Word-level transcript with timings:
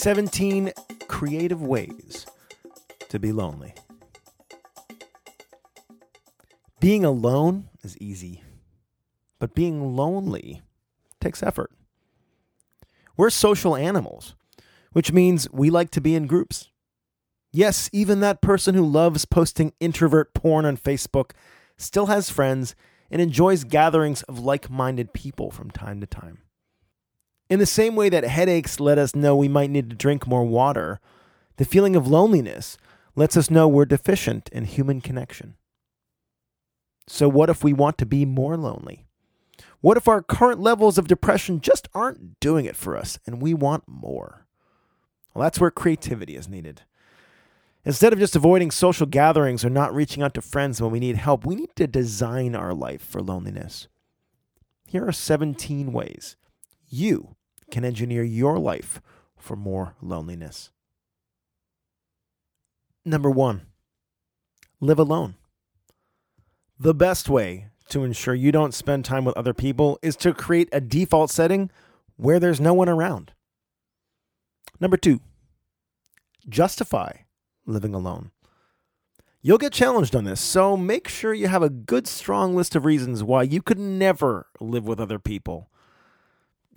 17 0.00 0.72
creative 1.08 1.60
ways 1.60 2.24
to 3.10 3.18
be 3.18 3.32
lonely. 3.32 3.74
Being 6.80 7.04
alone 7.04 7.68
is 7.82 7.98
easy, 7.98 8.42
but 9.38 9.54
being 9.54 9.94
lonely 9.94 10.62
takes 11.20 11.42
effort. 11.42 11.70
We're 13.18 13.28
social 13.28 13.76
animals, 13.76 14.34
which 14.92 15.12
means 15.12 15.50
we 15.52 15.68
like 15.68 15.90
to 15.90 16.00
be 16.00 16.14
in 16.14 16.26
groups. 16.26 16.70
Yes, 17.52 17.90
even 17.92 18.20
that 18.20 18.40
person 18.40 18.74
who 18.74 18.86
loves 18.86 19.26
posting 19.26 19.74
introvert 19.80 20.32
porn 20.32 20.64
on 20.64 20.78
Facebook 20.78 21.32
still 21.76 22.06
has 22.06 22.30
friends 22.30 22.74
and 23.10 23.20
enjoys 23.20 23.64
gatherings 23.64 24.22
of 24.22 24.38
like 24.38 24.70
minded 24.70 25.12
people 25.12 25.50
from 25.50 25.70
time 25.70 26.00
to 26.00 26.06
time. 26.06 26.38
In 27.50 27.58
the 27.58 27.66
same 27.66 27.96
way 27.96 28.08
that 28.08 28.22
headaches 28.22 28.78
let 28.78 28.96
us 28.96 29.16
know 29.16 29.34
we 29.34 29.48
might 29.48 29.70
need 29.70 29.90
to 29.90 29.96
drink 29.96 30.24
more 30.24 30.44
water, 30.44 31.00
the 31.56 31.64
feeling 31.64 31.96
of 31.96 32.06
loneliness 32.06 32.78
lets 33.16 33.36
us 33.36 33.50
know 33.50 33.66
we're 33.66 33.84
deficient 33.84 34.48
in 34.50 34.64
human 34.64 35.00
connection. 35.00 35.56
So, 37.08 37.28
what 37.28 37.50
if 37.50 37.64
we 37.64 37.72
want 37.72 37.98
to 37.98 38.06
be 38.06 38.24
more 38.24 38.56
lonely? 38.56 39.04
What 39.80 39.96
if 39.96 40.06
our 40.06 40.22
current 40.22 40.60
levels 40.60 40.96
of 40.96 41.08
depression 41.08 41.60
just 41.60 41.88
aren't 41.92 42.38
doing 42.38 42.66
it 42.66 42.76
for 42.76 42.96
us 42.96 43.18
and 43.26 43.42
we 43.42 43.52
want 43.52 43.82
more? 43.88 44.46
Well, 45.34 45.42
that's 45.42 45.58
where 45.58 45.72
creativity 45.72 46.36
is 46.36 46.48
needed. 46.48 46.82
Instead 47.84 48.12
of 48.12 48.20
just 48.20 48.36
avoiding 48.36 48.70
social 48.70 49.06
gatherings 49.06 49.64
or 49.64 49.70
not 49.70 49.92
reaching 49.92 50.22
out 50.22 50.34
to 50.34 50.42
friends 50.42 50.80
when 50.80 50.92
we 50.92 51.00
need 51.00 51.16
help, 51.16 51.44
we 51.44 51.56
need 51.56 51.74
to 51.74 51.88
design 51.88 52.54
our 52.54 52.74
life 52.74 53.02
for 53.02 53.20
loneliness. 53.20 53.88
Here 54.86 55.04
are 55.04 55.12
17 55.12 55.92
ways 55.92 56.36
you 56.88 57.36
can 57.70 57.84
engineer 57.84 58.22
your 58.22 58.58
life 58.58 59.00
for 59.36 59.56
more 59.56 59.94
loneliness. 60.02 60.70
Number 63.04 63.30
one, 63.30 63.66
live 64.80 64.98
alone. 64.98 65.36
The 66.78 66.94
best 66.94 67.28
way 67.28 67.68
to 67.88 68.04
ensure 68.04 68.34
you 68.34 68.52
don't 68.52 68.74
spend 68.74 69.04
time 69.04 69.24
with 69.24 69.36
other 69.36 69.54
people 69.54 69.98
is 70.02 70.16
to 70.16 70.32
create 70.32 70.68
a 70.72 70.80
default 70.80 71.30
setting 71.30 71.70
where 72.16 72.38
there's 72.38 72.60
no 72.60 72.72
one 72.74 72.88
around. 72.88 73.32
Number 74.78 74.96
two, 74.96 75.20
justify 76.48 77.12
living 77.66 77.94
alone. 77.94 78.30
You'll 79.42 79.58
get 79.58 79.72
challenged 79.72 80.14
on 80.14 80.24
this, 80.24 80.40
so 80.40 80.76
make 80.76 81.08
sure 81.08 81.32
you 81.32 81.48
have 81.48 81.62
a 81.62 81.70
good, 81.70 82.06
strong 82.06 82.54
list 82.54 82.76
of 82.76 82.84
reasons 82.84 83.22
why 83.22 83.42
you 83.42 83.62
could 83.62 83.78
never 83.78 84.48
live 84.60 84.86
with 84.86 85.00
other 85.00 85.18
people. 85.18 85.70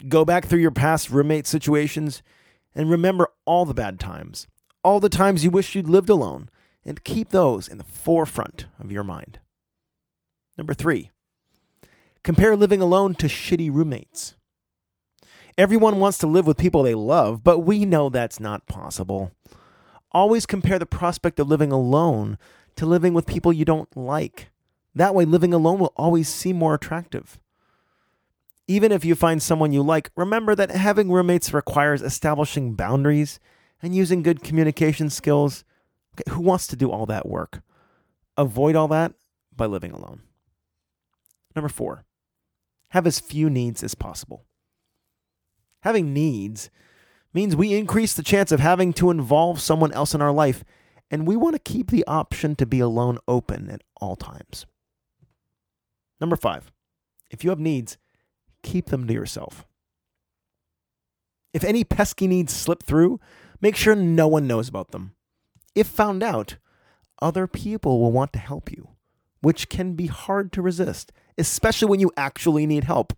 Go 0.07 0.25
back 0.25 0.45
through 0.45 0.59
your 0.59 0.71
past 0.71 1.09
roommate 1.09 1.47
situations 1.47 2.23
and 2.75 2.89
remember 2.89 3.29
all 3.45 3.65
the 3.65 3.73
bad 3.73 3.99
times, 3.99 4.47
all 4.83 4.99
the 4.99 5.09
times 5.09 5.43
you 5.43 5.51
wish 5.51 5.75
you'd 5.75 5.89
lived 5.89 6.09
alone, 6.09 6.49
and 6.83 7.03
keep 7.03 7.29
those 7.29 7.67
in 7.67 7.77
the 7.77 7.83
forefront 7.83 8.65
of 8.79 8.91
your 8.91 9.03
mind. 9.03 9.39
Number 10.57 10.73
three, 10.73 11.11
compare 12.23 12.55
living 12.55 12.81
alone 12.81 13.15
to 13.15 13.27
shitty 13.27 13.71
roommates. 13.73 14.35
Everyone 15.57 15.99
wants 15.99 16.17
to 16.19 16.27
live 16.27 16.47
with 16.47 16.57
people 16.57 16.83
they 16.83 16.95
love, 16.95 17.43
but 17.43 17.59
we 17.59 17.85
know 17.85 18.09
that's 18.09 18.39
not 18.39 18.65
possible. 18.65 19.31
Always 20.11 20.45
compare 20.45 20.79
the 20.79 20.85
prospect 20.85 21.39
of 21.39 21.47
living 21.47 21.71
alone 21.71 22.37
to 22.75 22.85
living 22.85 23.13
with 23.13 23.27
people 23.27 23.53
you 23.53 23.65
don't 23.65 23.95
like. 23.95 24.49
That 24.95 25.15
way, 25.15 25.25
living 25.25 25.53
alone 25.53 25.79
will 25.79 25.93
always 25.95 26.27
seem 26.27 26.57
more 26.57 26.73
attractive. 26.73 27.39
Even 28.73 28.91
if 28.91 29.05
you 29.05 29.13
find 29.13 29.39
someone 29.39 29.71
you 29.71 29.83
like, 29.83 30.09
remember 30.15 30.55
that 30.55 30.71
having 30.71 31.11
roommates 31.11 31.53
requires 31.53 32.01
establishing 32.01 32.73
boundaries 32.73 33.39
and 33.83 33.93
using 33.93 34.23
good 34.23 34.41
communication 34.41 35.11
skills. 35.11 35.63
Okay, 36.15 36.33
who 36.33 36.41
wants 36.41 36.65
to 36.65 36.75
do 36.75 36.89
all 36.89 37.05
that 37.05 37.29
work? 37.29 37.61
Avoid 38.35 38.75
all 38.75 38.87
that 38.87 39.13
by 39.55 39.67
living 39.67 39.91
alone. 39.91 40.23
Number 41.55 41.69
four, 41.69 42.03
have 42.89 43.05
as 43.05 43.19
few 43.19 43.47
needs 43.47 43.83
as 43.83 43.93
possible. 43.93 44.43
Having 45.81 46.11
needs 46.11 46.71
means 47.31 47.55
we 47.55 47.75
increase 47.75 48.15
the 48.15 48.23
chance 48.23 48.51
of 48.51 48.59
having 48.59 48.91
to 48.93 49.11
involve 49.11 49.61
someone 49.61 49.91
else 49.91 50.15
in 50.15 50.21
our 50.23 50.31
life, 50.31 50.63
and 51.11 51.27
we 51.27 51.35
want 51.35 51.53
to 51.53 51.59
keep 51.59 51.91
the 51.91 52.03
option 52.07 52.55
to 52.55 52.65
be 52.65 52.79
alone 52.79 53.19
open 53.27 53.69
at 53.69 53.83
all 54.01 54.15
times. 54.15 54.65
Number 56.19 56.35
five, 56.35 56.71
if 57.29 57.43
you 57.43 57.51
have 57.51 57.59
needs, 57.59 57.99
keep 58.63 58.87
them 58.87 59.05
to 59.07 59.13
yourself. 59.13 59.65
If 61.53 61.63
any 61.63 61.83
pesky 61.83 62.27
needs 62.27 62.53
slip 62.53 62.81
through, 62.81 63.19
make 63.61 63.75
sure 63.75 63.95
no 63.95 64.27
one 64.27 64.47
knows 64.47 64.67
about 64.67 64.91
them. 64.91 65.13
If 65.75 65.87
found 65.87 66.23
out, 66.23 66.57
other 67.21 67.47
people 67.47 67.99
will 67.99 68.11
want 68.11 68.33
to 68.33 68.39
help 68.39 68.71
you, 68.71 68.89
which 69.41 69.69
can 69.69 69.93
be 69.93 70.07
hard 70.07 70.51
to 70.53 70.61
resist, 70.61 71.11
especially 71.37 71.89
when 71.89 71.99
you 71.99 72.11
actually 72.17 72.65
need 72.65 72.85
help. 72.85 73.13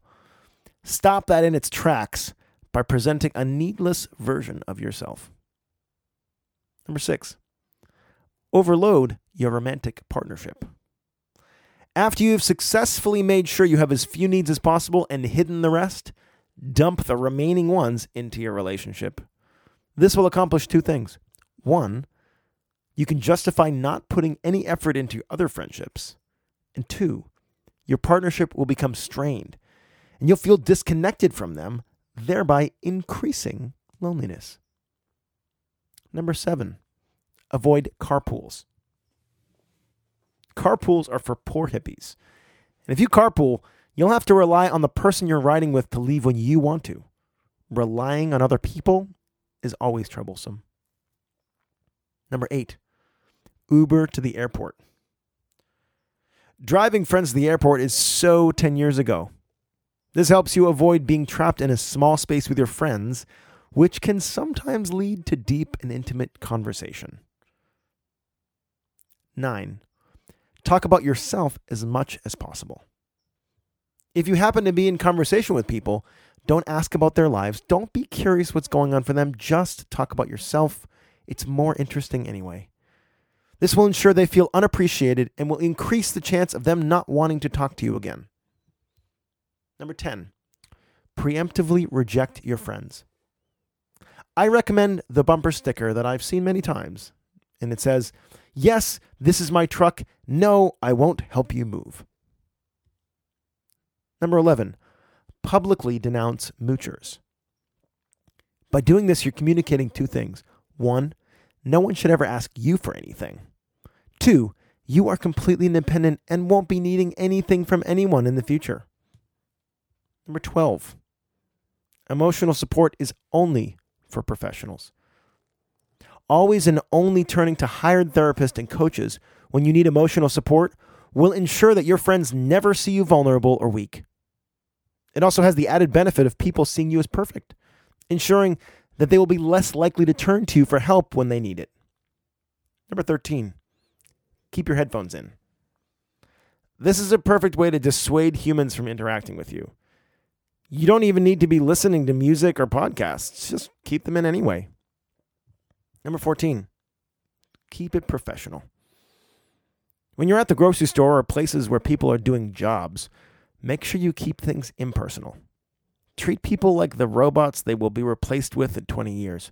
Stop 0.84 1.28
that 1.28 1.44
in 1.44 1.56
its 1.56 1.70
tracks 1.70 2.34
by 2.72 2.82
presenting 2.82 3.32
a 3.34 3.46
needless 3.46 4.08
version 4.20 4.62
of 4.68 4.80
yourself. 4.82 5.32
Number 6.88 7.00
six, 7.00 7.38
overload 8.54 9.18
your 9.34 9.52
romantic 9.52 10.02
partnership. 10.10 10.66
After 11.96 12.24
you've 12.24 12.44
successfully 12.44 13.24
made 13.24 13.48
sure 13.48 13.66
you 13.66 13.78
have 13.78 13.92
as 13.92 14.04
few 14.04 14.28
needs 14.28 14.50
as 14.50 14.60
possible 14.60 15.08
and 15.10 15.26
hidden 15.26 15.62
the 15.62 15.70
rest, 15.70 16.12
dump 16.74 17.06
the 17.06 17.16
remaining 17.16 17.70
ones 17.70 18.10
into 18.14 18.42
your 18.42 18.52
relationship. 18.52 19.22
This 19.96 20.18
will 20.18 20.26
accomplish 20.26 20.68
two 20.68 20.82
things. 20.82 21.18
One, 21.64 22.06
you 22.96 23.06
can 23.06 23.22
justify 23.22 23.70
not 23.70 24.10
putting 24.10 24.38
any 24.44 24.66
effort 24.68 24.98
into 24.98 25.24
other 25.30 25.48
friendships. 25.48 26.18
And 26.76 26.88
two, 26.90 27.26
your 27.86 27.98
partnership 27.98 28.56
will 28.56 28.66
become 28.66 28.94
strained 28.94 29.58
and 30.20 30.28
you'll 30.28 30.38
feel 30.38 30.58
disconnected 30.58 31.34
from 31.34 31.54
them 31.54 31.84
thereby 32.16 32.72
increasing 32.82 33.74
loneliness. 34.00 34.60
Number 36.12 36.34
seven, 36.34 36.78
avoid 37.52 37.92
carpools. 38.00 38.66
Carpools 40.56 41.10
are 41.12 41.20
for 41.20 41.36
poor 41.36 41.68
hippies. 41.68 42.16
And 42.88 42.94
if 42.94 43.00
you 43.00 43.08
carpool, 43.08 43.62
you'll 43.96 44.12
have 44.12 44.26
to 44.26 44.34
rely 44.34 44.70
on 44.70 44.82
the 44.82 44.90
person 44.90 45.28
you're 45.28 45.40
riding 45.40 45.72
with 45.72 45.90
to 45.92 46.00
leave 46.00 46.26
when 46.26 46.38
you 46.38 46.60
want 46.60 46.84
to. 46.86 47.04
Relying 47.70 48.34
on 48.34 48.42
other 48.42 48.58
people 48.58 49.10
is 49.64 49.76
always 49.82 50.08
troublesome. 50.08 50.64
Number 52.32 52.48
eight, 52.52 52.78
Uber 53.70 54.08
to 54.08 54.22
the 54.22 54.36
airport. 54.36 54.76
Driving 56.64 57.04
friends 57.06 57.30
to 57.30 57.36
the 57.36 57.50
airport 57.50 57.82
is 57.82 57.94
so 57.94 58.52
10 58.52 58.78
years 58.78 58.98
ago. 58.98 59.32
This 60.14 60.30
helps 60.30 60.56
you 60.56 60.68
avoid 60.68 61.06
being 61.06 61.26
trapped 61.26 61.60
in 61.60 61.70
a 61.70 61.78
small 61.78 62.16
space 62.16 62.48
with 62.48 62.58
your 62.58 62.68
friends, 62.68 63.26
which 63.72 64.00
can 64.00 64.22
sometimes 64.22 64.94
lead 64.94 65.26
to 65.26 65.36
deep 65.36 65.76
and 65.82 65.92
intimate 65.92 66.40
conversation. 66.40 67.20
9. 69.36 69.82
Talk 70.66 70.84
about 70.84 71.04
yourself 71.04 71.58
as 71.70 71.86
much 71.86 72.20
as 72.26 72.36
possible. 72.36 72.84
If 74.14 74.28
you 74.28 74.36
happen 74.36 74.66
to 74.66 74.74
be 74.74 74.88
in 74.88 74.98
conversation 74.98 75.56
with 75.56 75.68
people, 75.68 76.06
don't 76.48 76.68
ask 76.68 76.96
about 76.96 77.16
their 77.16 77.30
lives. 77.30 77.62
Don't 77.62 77.94
be 77.94 78.04
curious 78.04 78.54
what's 78.54 78.68
going 78.68 78.94
on 78.94 79.04
for 79.04 79.14
them. 79.14 79.36
Just 79.38 79.90
talk 79.92 80.12
about 80.12 80.28
yourself. 80.28 80.88
It's 81.28 81.46
more 81.46 81.76
interesting 81.78 82.28
anyway. 82.28 82.70
This 83.60 83.76
will 83.76 83.86
ensure 83.86 84.14
they 84.14 84.26
feel 84.26 84.50
unappreciated 84.54 85.30
and 85.38 85.50
will 85.50 85.58
increase 85.58 86.12
the 86.12 86.22
chance 86.22 86.54
of 86.54 86.64
them 86.64 86.88
not 86.88 87.08
wanting 87.08 87.40
to 87.42 87.50
talk 87.50 87.76
to 87.78 87.86
you 87.86 87.96
again. 87.96 88.28
Number 89.80 89.94
10, 89.94 90.32
preemptively 91.18 91.88
reject 91.92 92.44
your 92.44 92.58
friends. 92.58 93.06
I 94.36 94.48
recommend 94.48 95.02
the 95.10 95.24
bumper 95.24 95.52
sticker 95.52 95.94
that 95.94 96.06
I've 96.06 96.24
seen 96.24 96.44
many 96.44 96.62
times, 96.62 97.14
and 97.62 97.72
it 97.72 97.80
says, 97.80 98.12
Yes, 98.56 99.02
this 99.20 99.42
is 99.42 99.52
my 99.52 99.66
truck. 99.66 100.02
No, 100.26 100.78
I 100.82 100.94
won't 100.94 101.22
help 101.30 101.54
you 101.54 101.66
move. 101.66 102.06
Number 104.22 104.38
11, 104.38 104.78
publicly 105.44 106.00
denounce 106.00 106.52
moochers. 106.62 107.20
By 108.72 108.80
doing 108.80 109.08
this, 109.08 109.26
you're 109.26 109.34
communicating 109.34 109.90
two 109.90 110.08
things. 110.08 110.44
One, 110.78 111.14
no 111.66 111.82
one 111.82 111.96
should 111.96 112.12
ever 112.12 112.26
ask 112.26 112.50
you 112.56 112.78
for 112.78 112.96
anything. 112.96 113.42
Two, 114.20 114.56
you 114.86 115.10
are 115.10 115.18
completely 115.18 115.66
independent 115.66 116.22
and 116.28 116.50
won't 116.50 116.70
be 116.70 116.80
needing 116.80 117.14
anything 117.16 117.66
from 117.66 117.84
anyone 117.86 118.26
in 118.26 118.36
the 118.36 118.42
future. 118.42 118.86
Number 120.26 120.40
12, 120.40 120.96
emotional 122.10 122.54
support 122.54 122.96
is 123.00 123.14
only 123.34 123.78
for 124.08 124.24
professionals. 124.24 124.92
Always 126.28 126.68
and 126.68 126.80
only 126.92 127.24
turning 127.24 127.56
to 127.58 127.68
hired 127.68 128.14
therapists 128.14 128.58
and 128.58 128.70
coaches 128.70 129.20
when 129.52 129.66
you 129.66 129.72
need 129.72 129.88
emotional 129.88 130.30
support 130.30 130.74
will 131.14 131.32
ensure 131.32 131.76
that 131.76 131.86
your 131.86 131.98
friends 131.98 132.34
never 132.34 132.74
see 132.74 132.92
you 132.92 133.06
vulnerable 133.06 133.58
or 133.62 133.70
weak. 133.70 134.04
It 135.14 135.24
also 135.24 135.44
has 135.44 135.56
the 135.56 135.68
added 135.68 135.94
benefit 135.94 136.26
of 136.26 136.38
people 136.38 136.66
seeing 136.66 136.92
you 136.92 137.00
as 137.00 137.08
perfect, 137.08 137.56
ensuring 138.10 138.58
that 138.98 139.10
they 139.10 139.18
will 139.18 139.26
be 139.26 139.38
less 139.38 139.76
likely 139.76 140.06
to 140.06 140.14
turn 140.14 140.46
to 140.48 140.60
you 140.60 140.66
for 140.66 140.80
help 140.80 141.16
when 141.16 141.30
they 141.30 141.40
need 141.40 141.60
it. 141.60 141.70
Number 142.90 143.04
13, 143.04 143.54
keep 144.52 144.68
your 144.68 144.78
headphones 144.78 145.14
in. 145.14 145.34
This 146.78 147.00
is 147.00 147.12
a 147.12 147.20
perfect 147.20 147.56
way 147.56 147.70
to 147.70 147.80
dissuade 147.80 148.38
humans 148.38 148.76
from 148.76 148.88
interacting 148.88 149.38
with 149.38 149.54
you. 149.54 149.72
You 150.70 150.88
don't 150.88 151.04
even 151.04 151.24
need 151.24 151.40
to 151.40 151.48
be 151.48 151.60
listening 151.60 152.06
to 152.08 152.14
music 152.14 152.60
or 152.60 152.68
podcasts, 152.68 153.50
just 153.50 153.70
keep 153.86 154.04
them 154.04 154.18
in 154.18 154.26
anyway. 154.26 154.68
Number 156.06 156.20
14, 156.20 156.68
keep 157.72 157.96
it 157.96 158.08
professional. 158.08 158.62
When 160.16 160.28
you're 160.28 160.38
at 160.38 160.50
the 160.50 160.56
grocery 160.56 160.86
store 160.86 161.18
or 161.18 161.24
places 161.24 161.68
where 161.68 161.80
people 161.80 162.12
are 162.12 162.20
doing 162.20 162.54
jobs, 162.54 163.10
make 163.60 163.84
sure 163.84 164.00
you 164.00 164.14
keep 164.14 164.40
things 164.40 164.72
impersonal. 164.78 165.36
Treat 166.16 166.44
people 166.44 166.76
like 166.76 166.98
the 166.98 167.08
robots 167.08 167.64
they 167.64 167.74
will 167.74 167.90
be 167.90 168.04
replaced 168.04 168.56
with 168.56 168.78
in 168.78 168.86
20 168.86 169.12
years. 169.12 169.52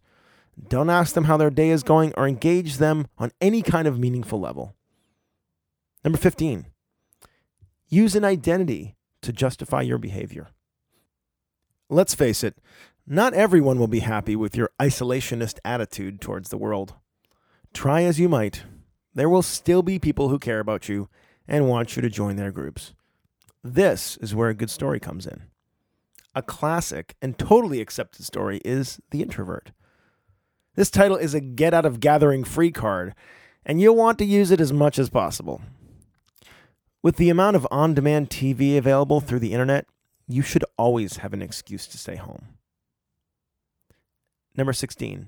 Don't 0.69 0.91
ask 0.91 1.15
them 1.15 1.23
how 1.23 1.37
their 1.37 1.49
day 1.49 1.71
is 1.71 1.81
going 1.81 2.13
or 2.15 2.27
engage 2.27 2.77
them 2.77 3.07
on 3.17 3.31
any 3.41 3.63
kind 3.63 3.87
of 3.87 3.97
meaningful 3.97 4.39
level. 4.39 4.75
Number 6.03 6.19
15, 6.19 6.67
use 7.87 8.15
an 8.15 8.23
identity 8.23 8.95
to 9.23 9.33
justify 9.33 9.81
your 9.81 9.97
behavior. 9.97 10.49
Let's 11.89 12.13
face 12.13 12.43
it, 12.43 12.57
not 13.05 13.33
everyone 13.33 13.79
will 13.79 13.87
be 13.87 13.99
happy 13.99 14.35
with 14.35 14.55
your 14.55 14.71
isolationist 14.79 15.59
attitude 15.65 16.21
towards 16.21 16.49
the 16.49 16.57
world. 16.57 16.93
Try 17.73 18.03
as 18.03 18.19
you 18.19 18.29
might, 18.29 18.63
there 19.13 19.29
will 19.29 19.41
still 19.41 19.81
be 19.81 19.99
people 19.99 20.29
who 20.29 20.39
care 20.39 20.59
about 20.59 20.87
you 20.87 21.09
and 21.47 21.67
want 21.67 21.95
you 21.95 22.01
to 22.01 22.09
join 22.09 22.37
their 22.37 22.51
groups. 22.51 22.93
This 23.63 24.17
is 24.17 24.33
where 24.33 24.49
a 24.49 24.55
good 24.55 24.69
story 24.69 24.99
comes 24.99 25.27
in. 25.27 25.43
A 26.33 26.41
classic 26.41 27.15
and 27.21 27.37
totally 27.37 27.81
accepted 27.81 28.25
story 28.25 28.61
is 28.63 28.99
The 29.11 29.21
Introvert. 29.21 29.71
This 30.75 30.89
title 30.89 31.17
is 31.17 31.33
a 31.33 31.41
get 31.41 31.73
out 31.73 31.85
of 31.85 31.99
gathering 31.99 32.43
free 32.43 32.71
card, 32.71 33.13
and 33.65 33.79
you'll 33.79 33.95
want 33.95 34.17
to 34.19 34.25
use 34.25 34.49
it 34.49 34.59
as 34.59 34.73
much 34.73 34.97
as 34.97 35.09
possible. 35.09 35.61
With 37.03 37.17
the 37.17 37.29
amount 37.29 37.57
of 37.57 37.67
on 37.69 37.93
demand 37.93 38.29
TV 38.29 38.77
available 38.77 39.19
through 39.19 39.39
the 39.39 39.53
internet, 39.53 39.85
you 40.27 40.41
should 40.41 40.65
always 40.77 41.17
have 41.17 41.33
an 41.33 41.41
excuse 41.41 41.85
to 41.87 41.97
stay 41.97 42.15
home. 42.15 42.47
Number 44.55 44.73
16. 44.73 45.27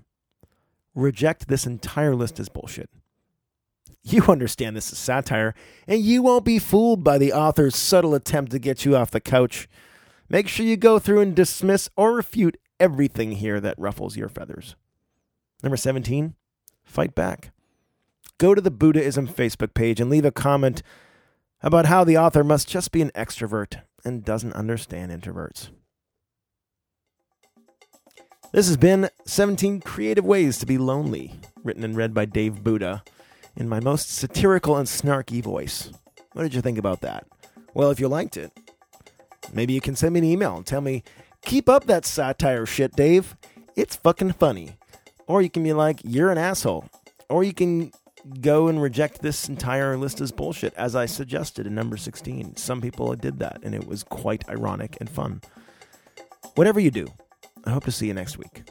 Reject 0.94 1.48
this 1.48 1.66
entire 1.66 2.16
list 2.16 2.39
as 2.39 2.50
bullshit. 2.50 2.89
You 4.04 4.24
understand 4.27 4.75
this 4.75 4.92
is 4.92 5.00
satire, 5.00 5.56
and 5.88 6.00
you 6.00 6.22
won't 6.22 6.45
be 6.45 6.60
fooled 6.60 7.04
by 7.04 7.18
the 7.18 7.33
author's 7.33 7.75
subtle 7.75 8.13
attempt 8.13 8.51
to 8.51 8.60
get 8.60 8.86
you 8.86 8.95
off 8.95 9.10
the 9.10 9.19
couch. 9.19 9.68
Make 10.30 10.48
sure 10.48 10.66
you 10.66 10.77
go 10.77 11.00
through 11.00 11.22
and 11.22 11.36
dismiss 11.36 11.89
or 11.98 12.13
refute 12.13 12.57
everything 12.80 13.33
here 13.33 13.60
that 13.60 13.80
ruffles 13.80 14.16
your 14.16 14.30
feathers. 14.30 14.75
Number 15.63 15.77
17, 15.77 16.36
fight 16.83 17.16
back. 17.16 17.51
Go 18.38 18.54
to 18.54 18.62
the 18.62 18.72
Buddhism 18.72 19.27
Facebook 19.27 19.74
page 19.74 20.00
and 20.00 20.10
leave 20.10 20.25
a 20.25 20.31
comment 20.31 20.83
about 21.62 21.88
how 21.88 22.04
the 22.04 22.18
author 22.18 22.44
must 22.44 22.68
just 22.68 22.92
be 22.92 23.01
an 23.01 23.12
extrovert 23.16 23.81
and 24.04 24.24
doesn't 24.24 24.54
understand 24.54 25.12
introverts. 25.12 25.69
This 28.56 28.68
has 28.68 28.78
been 28.78 29.10
17 29.25 29.81
Creative 29.81 30.24
Ways 30.24 30.57
to 30.60 30.66
Be 30.66 30.78
Lonely, 30.78 31.34
written 31.66 31.84
and 31.84 31.94
read 31.94 32.13
by 32.13 32.24
Dave 32.24 32.63
Buddha 32.63 33.04
in 33.57 33.68
my 33.68 33.81
most 33.81 34.10
satirical 34.10 34.78
and 34.78 34.88
snarky 34.88 35.44
voice. 35.44 35.92
What 36.31 36.44
did 36.44 36.54
you 36.54 36.62
think 36.62 36.78
about 36.78 37.02
that? 37.02 37.28
Well, 37.74 37.92
if 37.92 38.00
you 38.00 38.07
liked 38.07 38.38
it, 38.38 38.57
maybe 39.52 39.74
you 39.74 39.81
can 39.81 39.98
send 39.98 40.13
me 40.13 40.19
an 40.19 40.24
email 40.24 40.56
and 40.56 40.66
tell 40.66 40.80
me, 40.80 41.04
keep 41.42 41.68
up 41.68 41.86
that 41.88 42.06
satire 42.06 42.66
shit, 42.66 42.96
Dave. 42.96 43.36
It's 43.75 43.98
fucking 43.98 44.31
funny. 44.31 44.78
Or 45.28 45.42
you 45.42 45.50
can 45.50 45.62
be 45.63 45.74
like, 45.74 46.00
you're 46.06 46.31
an 46.31 46.38
asshole. 46.38 46.86
Or 47.28 47.44
you 47.44 47.54
can 47.54 47.92
go 48.40 48.69
and 48.69 48.81
reject 48.81 49.22
this 49.22 49.50
entire 49.50 49.98
list 49.98 50.22
as 50.22 50.31
bullshit, 50.31 50.74
as 50.75 50.96
I 50.96 51.08
suggested 51.08 51.68
in 51.68 51.75
number 51.75 51.98
16. 51.98 52.56
Some 52.56 52.80
people 52.80 53.13
did 53.16 53.40
that, 53.40 53.60
and 53.63 53.75
it 53.75 53.86
was 53.86 54.04
quite 54.04 54.48
ironic 54.48 54.96
and 55.01 55.10
fun. 55.10 55.42
Whatever 56.54 56.80
you 56.80 56.90
do, 56.90 57.10
I 57.65 57.71
hope 57.71 57.85
to 57.85 57.91
see 57.91 58.07
you 58.07 58.13
next 58.13 58.38
week. 58.38 58.63